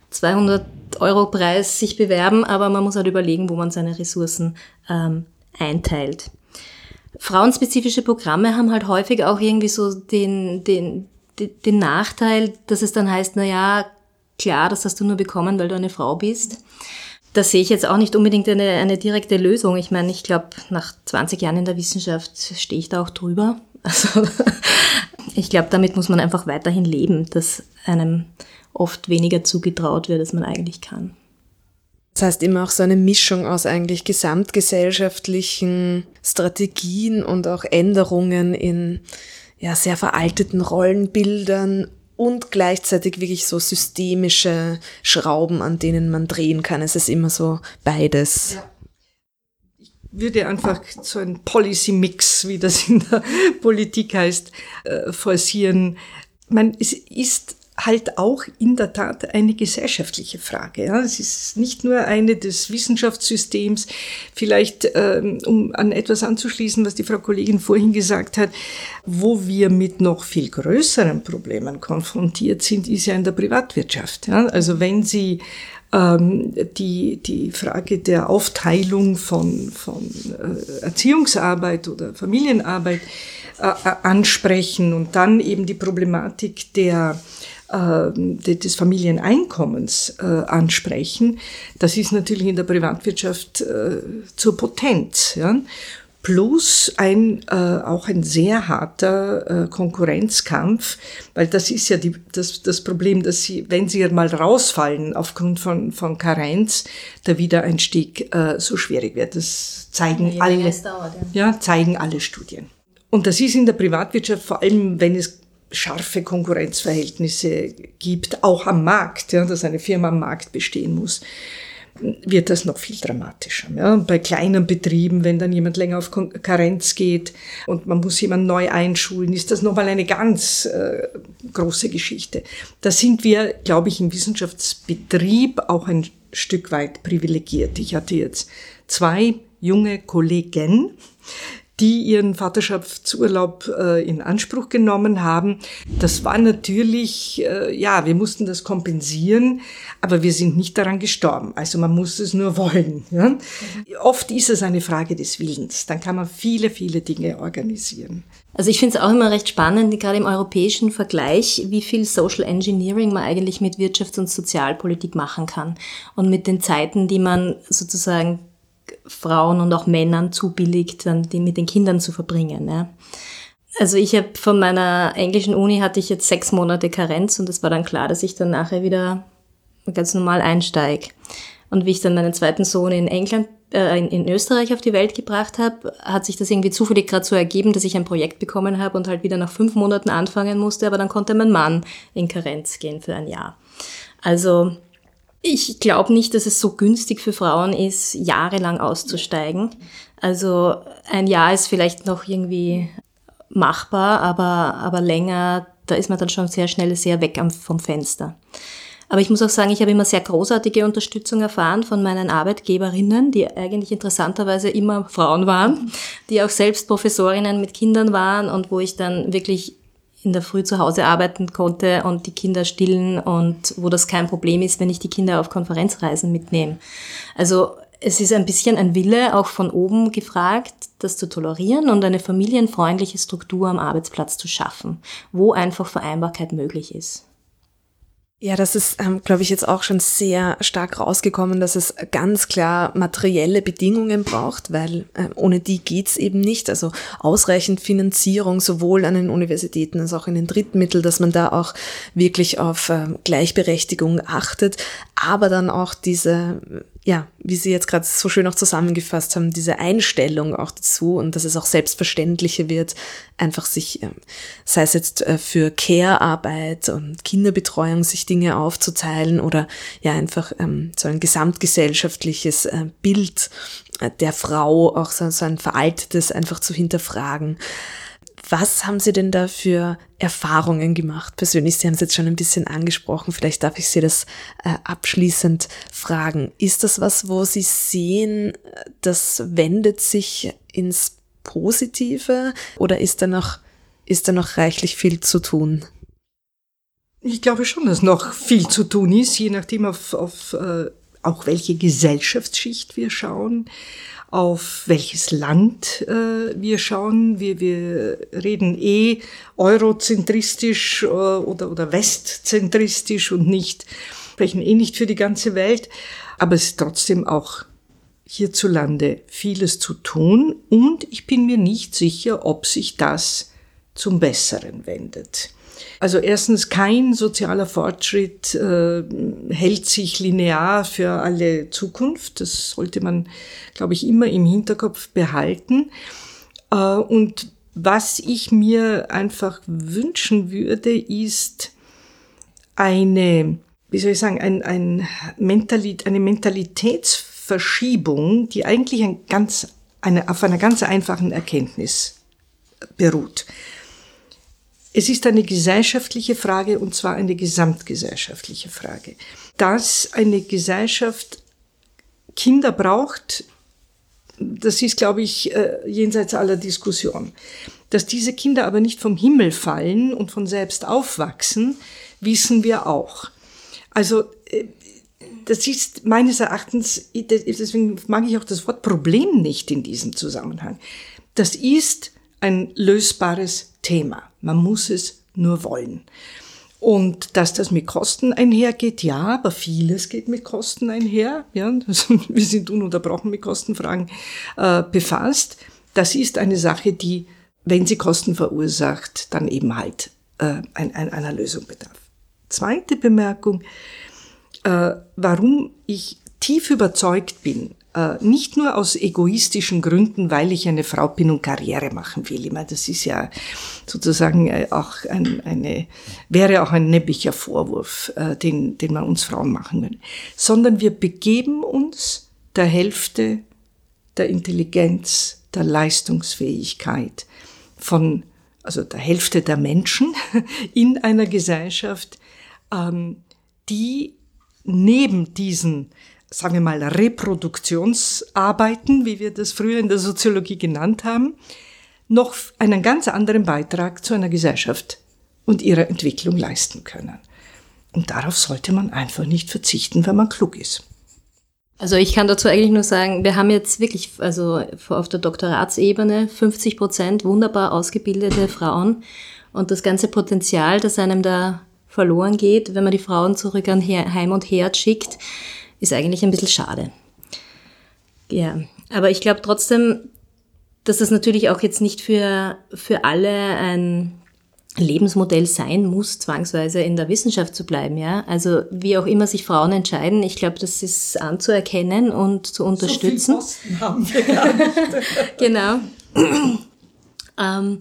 [0.10, 0.66] 200
[1.00, 4.58] Euro Preis sich bewerben, aber man muss halt überlegen, wo man seine Ressourcen
[4.90, 5.26] ähm,
[5.58, 6.32] einteilt.
[7.18, 13.10] Frauenspezifische Programme haben halt häufig auch irgendwie so den, den, den Nachteil, dass es dann
[13.10, 13.86] heißt, na ja,
[14.40, 16.64] klar, das hast du nur bekommen, weil du eine Frau bist
[17.34, 19.78] da sehe ich jetzt auch nicht unbedingt eine, eine direkte Lösung.
[19.78, 23.60] Ich meine, ich glaube, nach 20 Jahren in der Wissenschaft stehe ich da auch drüber.
[23.84, 24.22] Also
[25.36, 28.26] ich glaube, damit muss man einfach weiterhin leben, dass einem
[28.74, 31.16] oft weniger zugetraut wird, als man eigentlich kann.
[32.14, 39.00] Das heißt immer auch so eine Mischung aus eigentlich gesamtgesellschaftlichen Strategien und auch Änderungen in
[39.58, 41.88] ja, sehr veralteten Rollenbildern
[42.22, 46.84] und gleichzeitig wirklich so systemische Schrauben, an denen man drehen kann.
[46.84, 48.54] Es ist immer so beides.
[48.54, 48.72] Ja.
[49.80, 53.24] Ich würde einfach so ein Policy-Mix, wie das in der
[53.64, 54.52] Politik heißt,
[54.84, 55.98] äh, forcieren.
[56.48, 60.86] Man, es ist halt auch in der Tat eine gesellschaftliche Frage.
[60.86, 61.00] Ja.
[61.02, 63.88] Es ist nicht nur eine des Wissenschaftssystems.
[64.36, 68.50] Vielleicht, ähm, um an etwas anzuschließen, was die Frau Kollegin vorhin gesagt hat,
[69.06, 74.28] wo wir mit noch viel größeren Problemen konfrontiert sind, ist ja in der Privatwirtschaft.
[74.28, 74.46] Ja.
[74.48, 75.40] Also wenn Sie
[75.94, 83.02] ähm, die, die Frage der Aufteilung von, von äh, Erziehungsarbeit oder Familienarbeit
[83.60, 87.20] äh, äh ansprechen und dann eben die Problematik der
[87.72, 91.40] des Familieneinkommens äh, ansprechen,
[91.80, 94.02] das ist natürlich in der Privatwirtschaft äh,
[94.36, 95.36] zur Potenz.
[95.36, 95.56] Ja?
[96.24, 101.00] Plus ein, äh, auch ein sehr harter äh, Konkurrenzkampf,
[101.34, 105.60] weil das ist ja die, das, das Problem, dass sie, wenn sie mal rausfallen aufgrund
[105.60, 106.84] von, von Karenz,
[107.26, 109.36] der Wiedereinstieg äh, so schwierig wird.
[109.36, 111.48] Das zeigen alle, dauert, ja.
[111.48, 112.68] ja, zeigen alle Studien.
[113.10, 115.41] Und das ist in der Privatwirtschaft vor allem, wenn es
[115.72, 121.22] scharfe Konkurrenzverhältnisse gibt, auch am Markt, ja, dass eine Firma am Markt bestehen muss,
[122.00, 123.68] wird das noch viel dramatischer.
[123.76, 123.96] Ja.
[123.96, 127.34] Bei kleinen Betrieben, wenn dann jemand länger auf Karenz geht
[127.68, 131.08] und man muss jemand neu einschulen, ist das nochmal eine ganz äh,
[131.54, 132.44] große Geschichte.
[132.82, 137.78] Da sind wir, glaube ich, im Wissenschaftsbetrieb auch ein Stück weit privilegiert.
[137.78, 138.50] Ich hatte jetzt
[138.88, 140.92] zwei junge Kollegen,
[141.82, 145.60] die ihren Vaterschaftsurlaub äh, in Anspruch genommen haben.
[146.00, 149.62] Das war natürlich, äh, ja, wir mussten das kompensieren,
[150.00, 151.54] aber wir sind nicht daran gestorben.
[151.56, 153.04] Also man muss es nur wollen.
[153.10, 153.36] Ja?
[154.02, 155.88] Oft ist es eine Frage des Willens.
[155.88, 158.24] Dann kann man viele, viele Dinge organisieren.
[158.54, 162.44] Also ich finde es auch immer recht spannend, gerade im europäischen Vergleich, wie viel Social
[162.44, 165.76] Engineering man eigentlich mit Wirtschafts- und Sozialpolitik machen kann.
[166.16, 168.40] Und mit den Zeiten, die man sozusagen
[169.12, 172.68] Frauen und auch Männern zubilligt, dann die mit den Kindern zu verbringen.
[172.68, 172.90] Ja.
[173.80, 177.64] Also ich habe von meiner englischen Uni hatte ich jetzt sechs Monate Karenz und es
[177.64, 179.24] war dann klar, dass ich dann nachher wieder
[179.94, 181.10] ganz normal einsteige.
[181.70, 184.94] Und wie ich dann meinen zweiten Sohn in England, äh, in, in Österreich auf die
[184.94, 188.40] Welt gebracht habe, hat sich das irgendwie zufällig gerade so ergeben, dass ich ein Projekt
[188.40, 191.86] bekommen habe und halt wieder nach fünf Monaten anfangen musste, aber dann konnte mein Mann
[192.14, 193.58] in Karenz gehen für ein Jahr.
[194.22, 194.76] Also
[195.42, 199.72] ich glaube nicht, dass es so günstig für Frauen ist, jahrelang auszusteigen.
[200.20, 200.76] Also
[201.10, 202.90] ein Jahr ist vielleicht noch irgendwie
[203.50, 208.36] machbar, aber, aber länger, da ist man dann schon sehr schnell sehr weg vom Fenster.
[209.10, 213.32] Aber ich muss auch sagen, ich habe immer sehr großartige Unterstützung erfahren von meinen Arbeitgeberinnen,
[213.32, 215.92] die eigentlich interessanterweise immer Frauen waren,
[216.30, 219.76] die auch selbst Professorinnen mit Kindern waren und wo ich dann wirklich
[220.24, 224.28] in der Früh zu Hause arbeiten konnte und die Kinder stillen und wo das kein
[224.28, 226.78] Problem ist, wenn ich die Kinder auf Konferenzreisen mitnehme.
[227.36, 232.04] Also es ist ein bisschen ein Wille auch von oben gefragt, das zu tolerieren und
[232.04, 237.26] eine familienfreundliche Struktur am Arbeitsplatz zu schaffen, wo einfach Vereinbarkeit möglich ist.
[238.44, 242.48] Ja, das ist, ähm, glaube ich, jetzt auch schon sehr stark rausgekommen, dass es ganz
[242.48, 246.68] klar materielle Bedingungen braucht, weil äh, ohne die geht's eben nicht.
[246.68, 251.50] Also ausreichend Finanzierung sowohl an den Universitäten als auch in den Drittmitteln, dass man da
[251.50, 251.76] auch
[252.16, 254.78] wirklich auf äh, Gleichberechtigung achtet,
[255.14, 256.62] aber dann auch diese
[257.04, 261.36] ja, wie Sie jetzt gerade so schön auch zusammengefasst haben, diese Einstellung auch dazu und
[261.36, 262.94] dass es auch selbstverständlicher wird,
[263.38, 264.14] einfach sich, ähm,
[264.66, 269.68] sei es jetzt äh, für Care-Arbeit und Kinderbetreuung, sich Dinge aufzuteilen oder
[270.02, 273.50] ja einfach ähm, so ein gesamtgesellschaftliches äh, Bild
[274.00, 277.58] äh, der Frau, auch so, so ein veraltetes einfach zu hinterfragen.
[278.50, 281.36] Was haben Sie denn da für Erfahrungen gemacht?
[281.38, 284.26] Persönlich, Sie haben es jetzt schon ein bisschen angesprochen, vielleicht darf ich Sie das
[284.64, 286.52] äh, abschließend fragen.
[286.58, 288.54] Ist das was, wo Sie sehen,
[289.02, 293.60] das wendet sich ins Positive oder ist da noch,
[294.06, 295.86] ist da noch reichlich viel zu tun?
[297.22, 300.90] Ich glaube schon, dass noch viel zu tun ist, je nachdem auf, auf äh,
[301.22, 303.70] auch welche Gesellschaftsschicht wir schauen
[304.32, 307.40] auf welches Land äh, wir schauen.
[307.40, 309.20] Wir, wir reden eh
[309.58, 313.86] eurozentristisch äh, oder, oder westzentristisch und nicht,
[314.32, 315.90] sprechen eh nicht für die ganze Welt.
[316.40, 317.66] Aber es ist trotzdem auch
[318.26, 323.52] hierzulande vieles zu tun und ich bin mir nicht sicher, ob sich das
[323.94, 325.50] zum Besseren wendet.
[326.00, 329.04] Also erstens, kein sozialer Fortschritt äh,
[329.50, 332.42] hält sich linear für alle Zukunft.
[332.42, 333.28] Das sollte man,
[333.74, 335.92] glaube ich, immer im Hinterkopf behalten.
[336.72, 341.72] Äh, und was ich mir einfach wünschen würde, ist
[342.76, 349.70] eine, wie soll ich sagen, ein, ein Mentalit, eine Mentalitätsverschiebung, die eigentlich ein ganz,
[350.02, 352.18] eine, auf einer ganz einfachen Erkenntnis
[352.98, 353.46] beruht.
[354.94, 359.16] Es ist eine gesellschaftliche Frage und zwar eine gesamtgesellschaftliche Frage.
[359.58, 361.42] Dass eine Gesellschaft
[362.36, 363.46] Kinder braucht,
[364.38, 367.32] das ist, glaube ich, äh, jenseits aller Diskussion.
[367.90, 371.78] Dass diese Kinder aber nicht vom Himmel fallen und von selbst aufwachsen,
[372.20, 373.30] wissen wir auch.
[373.92, 374.66] Also äh,
[375.46, 380.80] das ist meines Erachtens, deswegen mag ich auch das Wort Problem nicht in diesem Zusammenhang.
[381.36, 384.24] Das ist ein lösbares Thema.
[384.42, 386.02] Man muss es nur wollen.
[386.80, 391.46] Und dass das mit Kosten einhergeht, ja, aber vieles geht mit Kosten einher.
[391.54, 394.10] Ja, also wir sind ununterbrochen mit Kostenfragen
[394.58, 395.58] äh, befasst.
[395.94, 397.28] Das ist eine Sache, die,
[397.66, 402.00] wenn sie Kosten verursacht, dann eben halt äh, ein, ein, einer Lösung bedarf.
[402.50, 403.62] Zweite Bemerkung,
[404.64, 407.76] äh, warum ich tief überzeugt bin,
[408.22, 412.46] nicht nur aus egoistischen Gründen, weil ich eine Frau bin und Karriere machen will.
[412.46, 413.30] Ich meine, das ist ja
[413.86, 415.88] sozusagen äh, auch ein, eine,
[416.30, 419.98] wäre auch ein nebbiger Vorwurf, äh, den, den man uns Frauen machen würde.
[420.38, 423.40] Sondern wir begeben uns der Hälfte
[424.16, 427.26] der Intelligenz, der Leistungsfähigkeit
[427.78, 428.24] von,
[428.64, 430.14] also der Hälfte der Menschen
[430.74, 432.20] in einer Gesellschaft,
[432.72, 433.18] ähm,
[433.68, 434.16] die
[434.64, 435.90] neben diesen
[436.34, 441.34] sagen wir mal, Reproduktionsarbeiten, wie wir das früher in der Soziologie genannt haben,
[442.08, 445.00] noch einen ganz anderen Beitrag zu einer Gesellschaft
[445.46, 447.20] und ihrer Entwicklung leisten können.
[447.94, 450.84] Und darauf sollte man einfach nicht verzichten, wenn man klug ist.
[451.78, 456.28] Also ich kann dazu eigentlich nur sagen, wir haben jetzt wirklich, also auf der Doktoratsebene
[456.28, 459.04] 50 Prozent wunderbar ausgebildete Frauen
[459.52, 463.82] und das ganze Potenzial, das einem da verloren geht, wenn man die Frauen zurück an
[463.82, 465.18] Heim und Herd schickt,
[465.82, 466.92] ist eigentlich ein bisschen schade.
[468.32, 470.10] Ja, aber ich glaube trotzdem,
[470.86, 474.14] dass das natürlich auch jetzt nicht für, für alle ein
[474.78, 478.24] Lebensmodell sein muss, zwangsweise in der Wissenschaft zu bleiben, ja.
[478.26, 483.42] Also wie auch immer sich Frauen entscheiden, ich glaube, das ist anzuerkennen und zu unterstützen.
[483.42, 484.72] So viel haben wir gar nicht.
[485.38, 485.80] genau.
[487.42, 487.80] Ähm,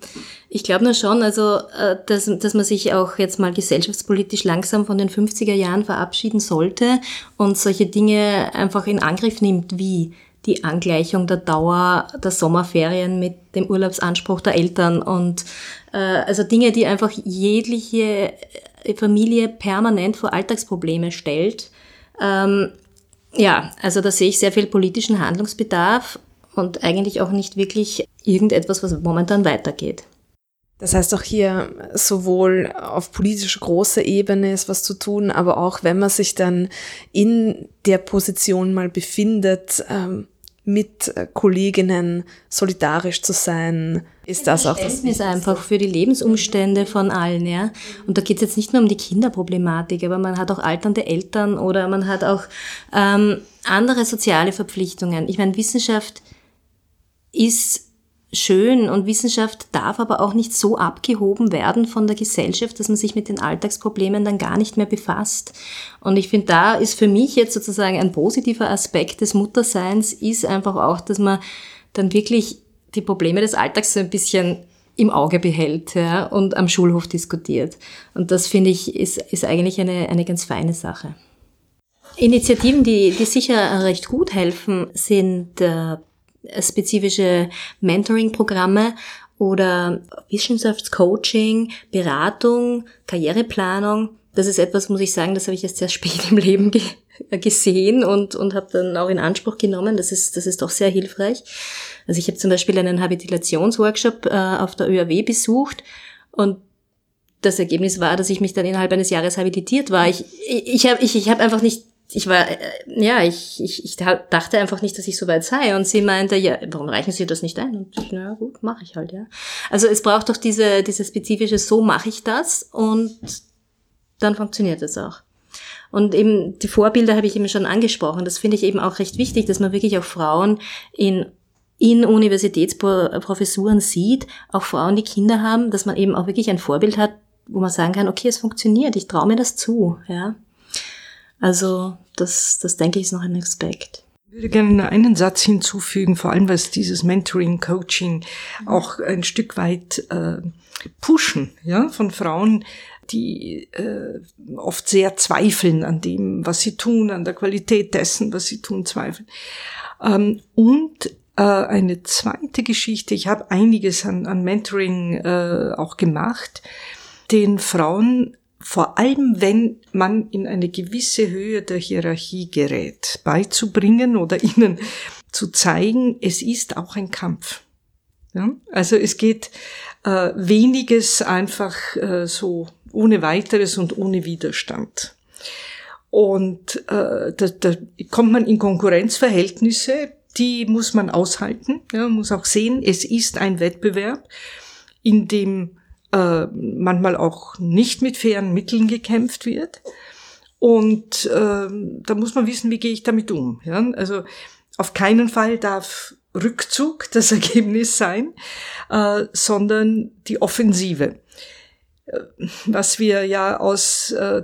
[0.49, 4.87] ich glaube nur schon, also, äh, dass, dass man sich auch jetzt mal gesellschaftspolitisch langsam
[4.87, 7.01] von den 50er Jahren verabschieden sollte
[7.37, 10.15] und solche Dinge einfach in Angriff nimmt wie
[10.47, 15.45] die Angleichung der Dauer der Sommerferien mit dem Urlaubsanspruch der Eltern und
[15.93, 18.33] äh, also Dinge, die einfach jegliche
[18.97, 21.71] Familie permanent vor Alltagsprobleme stellt.
[22.19, 22.73] Ähm,
[23.35, 26.19] ja, also da sehe ich sehr viel politischen Handlungsbedarf
[26.55, 30.05] und eigentlich auch nicht wirklich irgendetwas, was momentan weitergeht.
[30.79, 35.85] Das heißt, auch hier sowohl auf politischer großer Ebene ist was zu tun, aber auch
[35.85, 36.71] wenn man sich dann
[37.13, 40.27] in der Position mal befindet, ähm,
[40.65, 47.11] mit Kolleginnen solidarisch zu sein, ist das auch das ist einfach für die Lebensumstände von
[47.11, 47.73] allen, ja.
[48.07, 51.07] Und da geht es jetzt nicht nur um die Kinderproblematik, aber man hat auch alternde
[51.07, 52.45] Eltern oder man hat auch
[52.95, 55.29] ähm, andere soziale Verpflichtungen.
[55.29, 56.23] Ich meine, Wissenschaft
[57.33, 57.91] ist
[58.33, 62.97] schön und Wissenschaft darf aber auch nicht so abgehoben werden von der Gesellschaft, dass man
[62.97, 65.53] sich mit den Alltagsproblemen dann gar nicht mehr befasst.
[66.01, 70.47] Und ich finde, da ist für mich jetzt sozusagen ein positiver Aspekt des Mutterseins, ist
[70.47, 71.41] einfach auch, dass man
[71.93, 72.59] dann wirklich
[72.95, 74.65] die Probleme des Alltags so ein bisschen
[74.97, 77.79] im Auge behält ja, und am Schulhof diskutiert.
[78.15, 81.15] Und das finde ich ist, ist eigentlich eine, eine ganz feine Sache.
[82.17, 85.97] Initiativen, die, die sicher recht gut helfen, sind äh,
[86.61, 87.49] spezifische
[87.81, 88.95] Mentoring-Programme
[89.39, 94.11] oder Wissenschaftscoaching, Beratung, Karriereplanung.
[94.35, 96.83] Das ist etwas, muss ich sagen, das habe ich erst sehr spät im Leben ge
[97.31, 99.99] gesehen und, und habe dann auch in Anspruch genommen.
[99.99, 101.45] Das ist, das ist doch sehr hilfreich.
[102.07, 105.85] Also ich habe zum Beispiel einen Habilitationsworkshop äh, auf der ÖAW besucht
[106.31, 106.57] und
[107.43, 110.09] das Ergebnis war, dass ich mich dann innerhalb eines Jahres habilitiert war.
[110.09, 112.57] Ich, ich, ich habe ich, ich hab einfach nicht ich war, äh,
[112.87, 115.77] ja, ich, ich, ich dachte einfach nicht, dass ich so weit sei.
[115.77, 117.75] Und sie meinte, ja, warum reichen Sie das nicht ein?
[117.77, 119.27] Und ich, na gut, mache ich halt, ja.
[119.71, 123.19] Also es braucht doch diese, diese spezifische, so mache ich das und
[124.19, 125.23] dann funktioniert es auch.
[125.91, 128.25] Und eben die Vorbilder habe ich eben schon angesprochen.
[128.25, 130.61] Das finde ich eben auch recht wichtig, dass man wirklich auch Frauen
[130.93, 131.27] in
[131.83, 136.99] in Universitätsprofessuren sieht, auch Frauen, die Kinder haben, dass man eben auch wirklich ein Vorbild
[136.99, 137.13] hat,
[137.47, 140.35] wo man sagen kann, okay, es funktioniert, ich traue mir das zu, ja.
[141.41, 144.05] Also das, das denke ich ist noch ein Aspekt.
[144.29, 148.25] Ich würde gerne einen Satz hinzufügen, vor allem was dieses Mentoring, Coaching
[148.67, 150.37] auch ein Stück weit äh,
[151.01, 152.65] pushen, ja, von Frauen,
[153.11, 154.21] die äh,
[154.57, 158.87] oft sehr zweifeln an dem, was sie tun, an der Qualität dessen, was sie tun,
[158.87, 159.29] zweifeln.
[160.01, 166.63] Ähm, und äh, eine zweite Geschichte, ich habe einiges an, an Mentoring äh, auch gemacht,
[167.33, 174.43] den Frauen vor allem wenn man in eine gewisse Höhe der Hierarchie gerät, beizubringen oder
[174.57, 174.79] ihnen
[175.33, 177.63] zu zeigen, es ist auch ein Kampf.
[178.35, 178.51] Ja?
[178.71, 179.51] Also es geht
[180.05, 185.15] äh, weniges einfach äh, so ohne weiteres und ohne Widerstand.
[186.11, 187.75] Und äh, da, da
[188.11, 191.83] kommt man in Konkurrenzverhältnisse, die muss man aushalten.
[191.93, 194.29] Ja, man muss auch sehen, es ist ein Wettbewerb,
[195.03, 195.80] in dem
[196.13, 199.83] äh, manchmal auch nicht mit fairen Mitteln gekämpft wird.
[200.59, 203.61] Und äh, da muss man wissen, wie gehe ich damit um.
[203.65, 203.91] Ja?
[203.93, 204.25] Also
[204.77, 208.35] auf keinen Fall darf Rückzug das Ergebnis sein,
[208.89, 211.21] äh, sondern die Offensive.
[212.07, 212.21] Äh,
[212.67, 214.43] was wir ja aus, äh,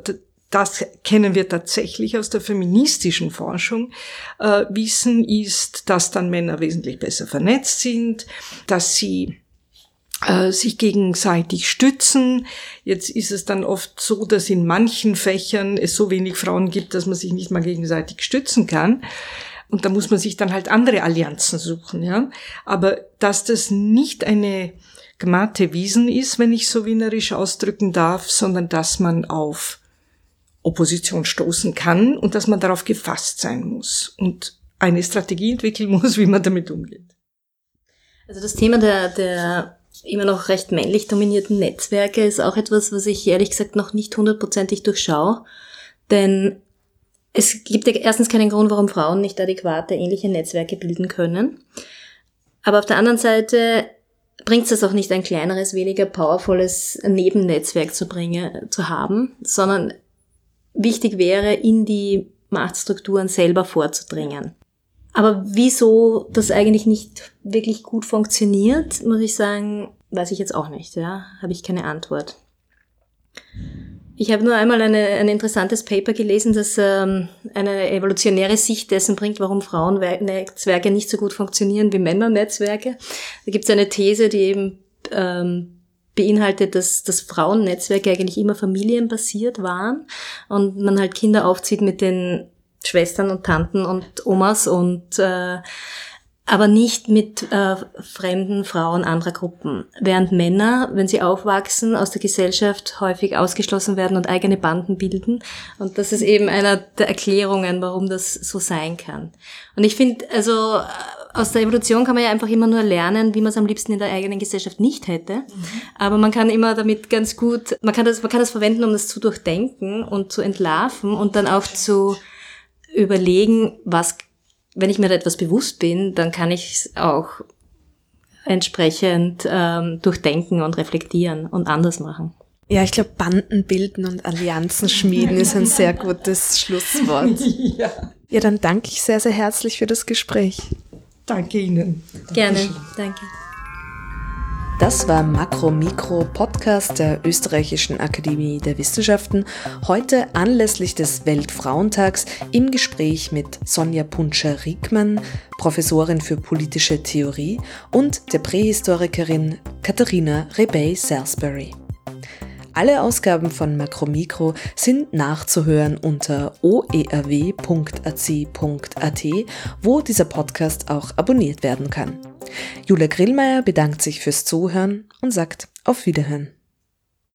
[0.51, 3.93] das kennen wir tatsächlich aus der feministischen Forschung,
[4.39, 8.27] äh, wissen, ist, dass dann Männer wesentlich besser vernetzt sind,
[8.67, 9.41] dass sie
[10.25, 12.47] äh, sich gegenseitig stützen.
[12.85, 16.95] Jetzt ist es dann oft so, dass in manchen Fächern es so wenig Frauen gibt,
[16.95, 19.03] dass man sich nicht mal gegenseitig stützen kann.
[19.69, 22.31] Und da muss man sich dann halt andere Allianzen suchen, ja.
[22.65, 24.73] Aber dass das nicht eine
[25.19, 29.81] gemachte Wiesen ist, wenn ich so wienerisch ausdrücken darf, sondern dass man auf
[30.63, 36.17] Opposition stoßen kann und dass man darauf gefasst sein muss und eine Strategie entwickeln muss,
[36.17, 37.15] wie man damit umgeht.
[38.29, 43.07] Also das Thema der, der immer noch recht männlich dominierten Netzwerke ist auch etwas, was
[43.07, 45.45] ich ehrlich gesagt noch nicht hundertprozentig durchschaue.
[46.11, 46.61] Denn
[47.33, 51.65] es gibt ja erstens keinen Grund, warum Frauen nicht adäquate ähnliche Netzwerke bilden können.
[52.63, 53.87] Aber auf der anderen Seite
[54.45, 59.95] bringt es auch nicht, ein kleineres, weniger powervolles Nebennetzwerk zu bringen, zu haben, sondern
[60.75, 64.55] wichtig wäre, in die Machtstrukturen selber vorzudringen.
[65.17, 70.69] Aber wieso das eigentlich nicht wirklich gut funktioniert, muss ich sagen, weiß ich jetzt auch
[70.69, 70.95] nicht.
[70.95, 72.37] Ja, habe ich keine Antwort.
[74.15, 79.17] Ich habe nur einmal eine, ein interessantes Paper gelesen, das ähm, eine evolutionäre Sicht dessen
[79.17, 82.99] bringt, warum Frauennetzwerke nicht so gut funktionieren wie Männernetzwerke.
[83.47, 85.81] Da gibt es eine These, die eben ähm,
[86.15, 90.07] beinhaltet, dass, dass Frauennetzwerke eigentlich immer familienbasiert waren
[90.51, 92.51] und man halt Kinder aufzieht mit den
[92.87, 95.59] Schwestern und Tanten und Omas und äh,
[96.49, 99.85] aber nicht mit äh, fremden Frauen anderer Gruppen.
[100.01, 105.43] Während Männer, wenn sie aufwachsen, aus der Gesellschaft häufig ausgeschlossen werden und eigene Banden bilden.
[105.81, 109.33] Und das ist eben einer der Erklärungen, warum das so sein kann.
[109.75, 110.81] Und ich finde, also
[111.35, 113.93] aus der Evolution kann man ja einfach immer nur lernen, wie man es am liebsten
[113.93, 115.35] in der eigenen Gesellschaft nicht hätte.
[115.35, 115.65] Mhm.
[115.99, 118.93] Aber man kann immer damit ganz gut, man kann das, man kann das verwenden, um
[118.93, 122.17] das zu durchdenken und zu entlarven und dann auch zu
[122.97, 124.17] überlegen, was
[124.77, 127.41] wenn ich mir da etwas bewusst bin, dann kann ich es auch
[128.45, 132.35] entsprechend ähm, durchdenken und reflektieren und anders machen.
[132.69, 137.41] Ja, ich glaube, Banden bilden und Allianzen schmieden ist ein sehr gutes Schlusswort.
[137.79, 137.91] Ja.
[138.29, 140.59] ja, dann danke ich sehr, sehr herzlich für das Gespräch.
[141.27, 142.03] Danke Ihnen.
[142.33, 143.21] Gerne, danke.
[144.79, 149.47] Das war Makro Mikro Podcast der Österreichischen Akademie der Wissenschaften.
[149.89, 155.19] Heute anlässlich des Weltfrauentags im Gespräch mit Sonja Puntscher-Riekmann,
[155.57, 157.59] Professorin für politische Theorie,
[157.91, 161.73] und der Prähistorikerin Katharina Rebey-Salisbury.
[162.77, 167.55] Alle Ausgaben von Makromikro sind nachzuhören unter oerw.ac.at,
[169.81, 172.19] wo dieser Podcast auch abonniert werden kann.
[172.87, 176.56] Julia Grillmeier bedankt sich fürs Zuhören und sagt auf Wiederhören.